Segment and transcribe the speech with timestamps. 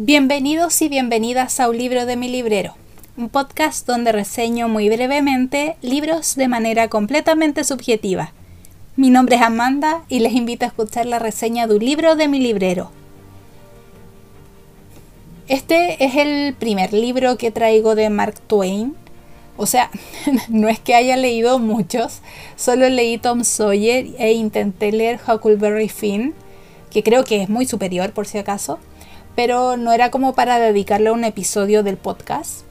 [0.00, 2.76] Bienvenidos y bienvenidas a Un libro de mi librero,
[3.16, 8.32] un podcast donde reseño muy brevemente libros de manera completamente subjetiva.
[8.94, 12.28] Mi nombre es Amanda y les invito a escuchar la reseña de un libro de
[12.28, 12.92] mi librero.
[15.48, 18.94] Este es el primer libro que traigo de Mark Twain.
[19.56, 19.90] O sea,
[20.48, 22.20] no es que haya leído muchos,
[22.54, 26.34] solo leí Tom Sawyer e intenté leer Huckleberry Finn,
[26.88, 28.78] que creo que es muy superior por si acaso
[29.38, 32.62] pero no era como para dedicarle a un episodio del podcast,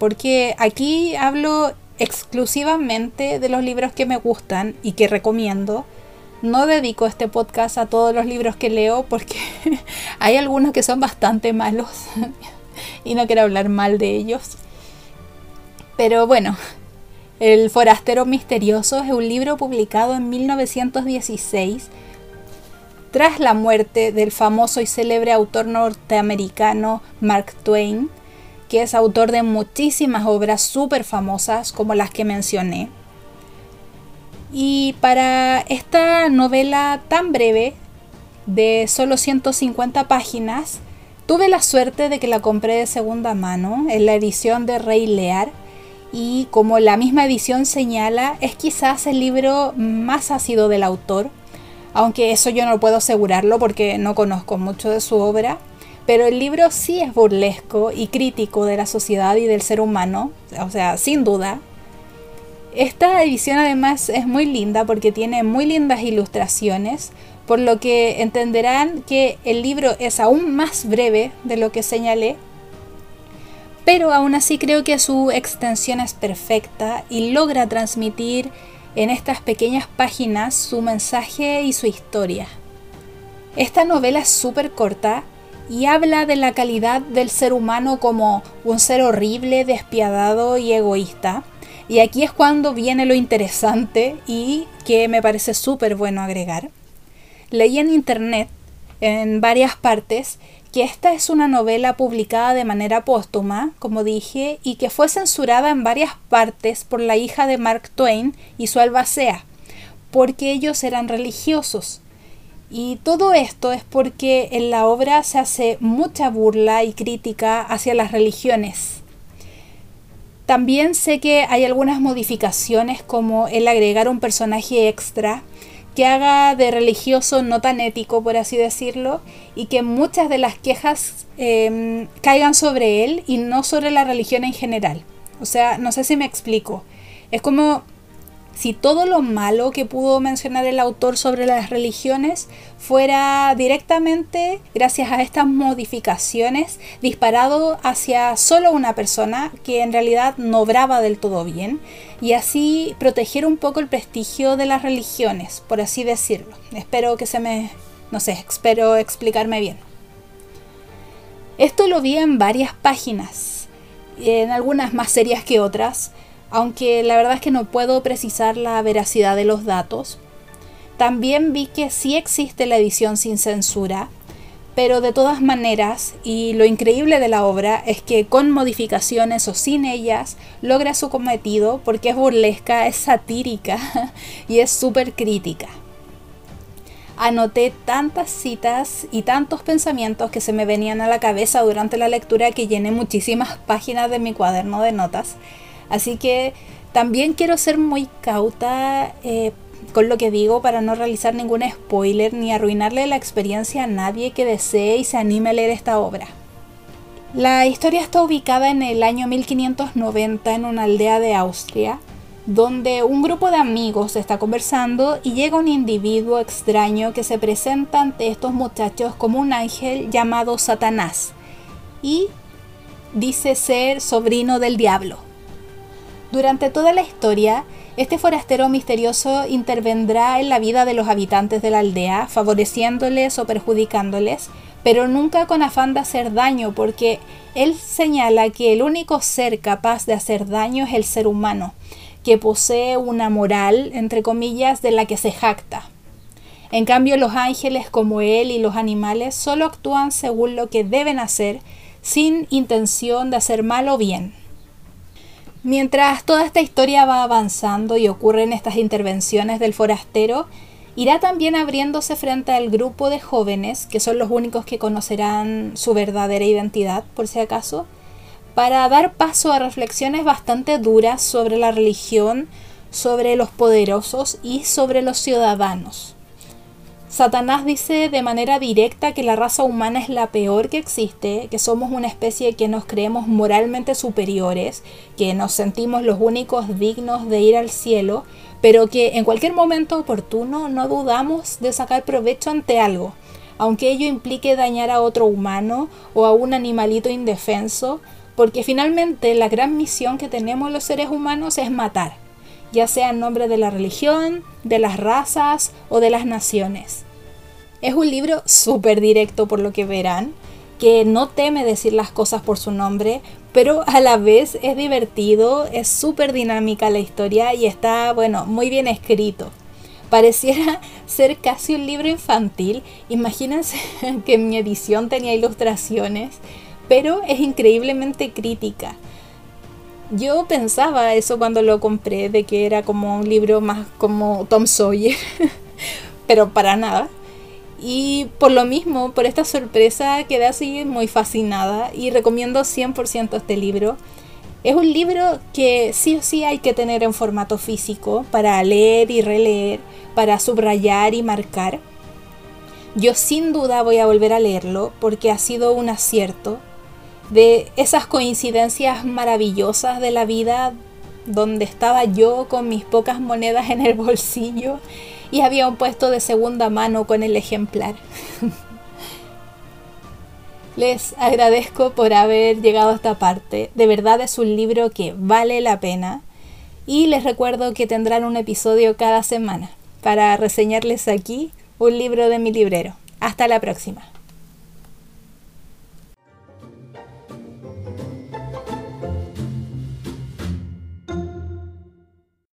[0.00, 5.86] porque aquí hablo exclusivamente de los libros que me gustan y que recomiendo.
[6.42, 9.36] No dedico este podcast a todos los libros que leo porque
[10.18, 12.06] hay algunos que son bastante malos
[13.04, 14.56] y no quiero hablar mal de ellos.
[15.96, 16.56] Pero bueno,
[17.38, 21.90] El Forastero Misterioso es un libro publicado en 1916
[23.10, 28.10] tras la muerte del famoso y célebre autor norteamericano Mark Twain,
[28.68, 32.88] que es autor de muchísimas obras súper famosas como las que mencioné.
[34.52, 37.74] Y para esta novela tan breve,
[38.46, 40.80] de solo 150 páginas,
[41.26, 45.06] tuve la suerte de que la compré de segunda mano en la edición de Rey
[45.06, 45.50] Lear
[46.12, 51.30] y como la misma edición señala, es quizás el libro más ácido del autor,
[51.92, 55.58] aunque eso yo no puedo asegurarlo porque no conozco mucho de su obra,
[56.06, 60.32] pero el libro sí es burlesco y crítico de la sociedad y del ser humano,
[60.60, 61.60] o sea, sin duda.
[62.74, 67.12] Esta edición además es muy linda porque tiene muy lindas ilustraciones,
[67.46, 72.36] por lo que entenderán que el libro es aún más breve de lo que señalé,
[73.84, 78.50] pero aún así creo que su extensión es perfecta y logra transmitir
[78.96, 82.46] en estas pequeñas páginas su mensaje y su historia.
[83.56, 85.24] Esta novela es súper corta
[85.68, 91.44] y habla de la calidad del ser humano como un ser horrible, despiadado y egoísta.
[91.88, 96.70] Y aquí es cuando viene lo interesante y que me parece súper bueno agregar.
[97.50, 98.48] Leí en internet,
[99.00, 100.38] en varias partes,
[100.72, 105.70] que esta es una novela publicada de manera póstuma, como dije, y que fue censurada
[105.70, 109.44] en varias partes por la hija de Mark Twain y su albacea,
[110.10, 112.00] porque ellos eran religiosos.
[112.70, 117.94] Y todo esto es porque en la obra se hace mucha burla y crítica hacia
[117.94, 119.00] las religiones.
[120.44, 125.42] También sé que hay algunas modificaciones como el agregar un personaje extra
[125.98, 129.20] que haga de religioso no tan ético, por así decirlo,
[129.56, 134.44] y que muchas de las quejas em, caigan sobre él y no sobre la religión
[134.44, 135.02] en general.
[135.40, 136.84] O sea, no sé si me explico.
[137.32, 137.82] Es como
[138.58, 145.12] si todo lo malo que pudo mencionar el autor sobre las religiones fuera directamente, gracias
[145.12, 151.44] a estas modificaciones, disparado hacia solo una persona que en realidad no obraba del todo
[151.44, 151.78] bien,
[152.20, 156.56] y así proteger un poco el prestigio de las religiones, por así decirlo.
[156.72, 157.70] Espero que se me...
[158.10, 159.78] no sé, espero explicarme bien.
[161.58, 163.68] Esto lo vi en varias páginas,
[164.20, 166.10] en algunas más serias que otras,
[166.50, 170.18] aunque la verdad es que no puedo precisar la veracidad de los datos.
[170.96, 174.08] También vi que sí existe la edición sin censura,
[174.74, 179.54] pero de todas maneras, y lo increíble de la obra es que con modificaciones o
[179.54, 183.78] sin ellas, logra su cometido porque es burlesca, es satírica
[184.48, 185.66] y es súper crítica.
[187.16, 192.06] Anoté tantas citas y tantos pensamientos que se me venían a la cabeza durante la
[192.06, 195.34] lectura que llené muchísimas páginas de mi cuaderno de notas
[195.90, 196.54] Así que
[196.92, 199.52] también quiero ser muy cauta eh,
[199.92, 204.32] con lo que digo para no realizar ningún spoiler ni arruinarle la experiencia a nadie
[204.32, 206.28] que desee y se anime a leer esta obra.
[207.34, 212.00] La historia está ubicada en el año 1590 en una aldea de Austria,
[212.46, 218.00] donde un grupo de amigos está conversando y llega un individuo extraño que se presenta
[218.00, 221.32] ante estos muchachos como un ángel llamado Satanás
[222.00, 222.28] y
[223.12, 225.27] dice ser sobrino del diablo.
[226.30, 227.64] Durante toda la historia,
[227.96, 233.46] este forastero misterioso intervendrá en la vida de los habitantes de la aldea, favoreciéndoles o
[233.46, 234.50] perjudicándoles,
[234.84, 237.18] pero nunca con afán de hacer daño, porque
[237.54, 241.72] él señala que el único ser capaz de hacer daño es el ser humano,
[242.22, 245.88] que posee una moral, entre comillas, de la que se jacta.
[246.70, 251.18] En cambio, los ángeles como él y los animales solo actúan según lo que deben
[251.20, 251.60] hacer,
[252.02, 254.34] sin intención de hacer mal o bien.
[255.64, 260.46] Mientras toda esta historia va avanzando y ocurren estas intervenciones del forastero,
[260.94, 265.94] irá también abriéndose frente al grupo de jóvenes, que son los únicos que conocerán su
[265.94, 267.86] verdadera identidad, por si acaso,
[268.54, 272.48] para dar paso a reflexiones bastante duras sobre la religión,
[272.90, 276.14] sobre los poderosos y sobre los ciudadanos.
[277.08, 281.58] Satanás dice de manera directa que la raza humana es la peor que existe, que
[281.58, 284.82] somos una especie que nos creemos moralmente superiores,
[285.16, 288.24] que nos sentimos los únicos dignos de ir al cielo,
[288.60, 293.14] pero que en cualquier momento oportuno no dudamos de sacar provecho ante algo,
[293.56, 298.02] aunque ello implique dañar a otro humano o a un animalito indefenso,
[298.36, 302.27] porque finalmente la gran misión que tenemos los seres humanos es matar
[302.72, 307.04] ya sea en nombre de la religión, de las razas o de las naciones.
[307.80, 310.32] Es un libro súper directo por lo que verán,
[310.78, 313.20] que no teme decir las cosas por su nombre,
[313.52, 318.70] pero a la vez es divertido, es súper dinámica la historia y está, bueno, muy
[318.70, 319.50] bien escrito.
[320.10, 323.78] Pareciera ser casi un libro infantil, imagínense
[324.26, 326.36] que mi edición tenía ilustraciones,
[326.88, 328.96] pero es increíblemente crítica
[330.10, 334.66] yo pensaba eso cuando lo compré, de que era como un libro más como Tom
[334.66, 335.16] Sawyer,
[336.26, 337.08] pero para nada.
[337.80, 343.56] Y por lo mismo, por esta sorpresa, quedé así muy fascinada y recomiendo 100% este
[343.56, 343.96] libro.
[344.64, 349.10] Es un libro que sí o sí hay que tener en formato físico para leer
[349.10, 349.78] y releer,
[350.16, 351.78] para subrayar y marcar.
[352.96, 356.58] Yo sin duda voy a volver a leerlo porque ha sido un acierto
[357.30, 360.72] de esas coincidencias maravillosas de la vida
[361.26, 364.80] donde estaba yo con mis pocas monedas en el bolsillo
[365.30, 367.94] y había un puesto de segunda mano con el ejemplar.
[370.76, 373.70] Les agradezco por haber llegado a esta parte.
[373.74, 376.22] De verdad es un libro que vale la pena.
[376.86, 379.72] Y les recuerdo que tendrán un episodio cada semana
[380.04, 382.94] para reseñarles aquí un libro de mi librero.
[383.18, 384.08] Hasta la próxima.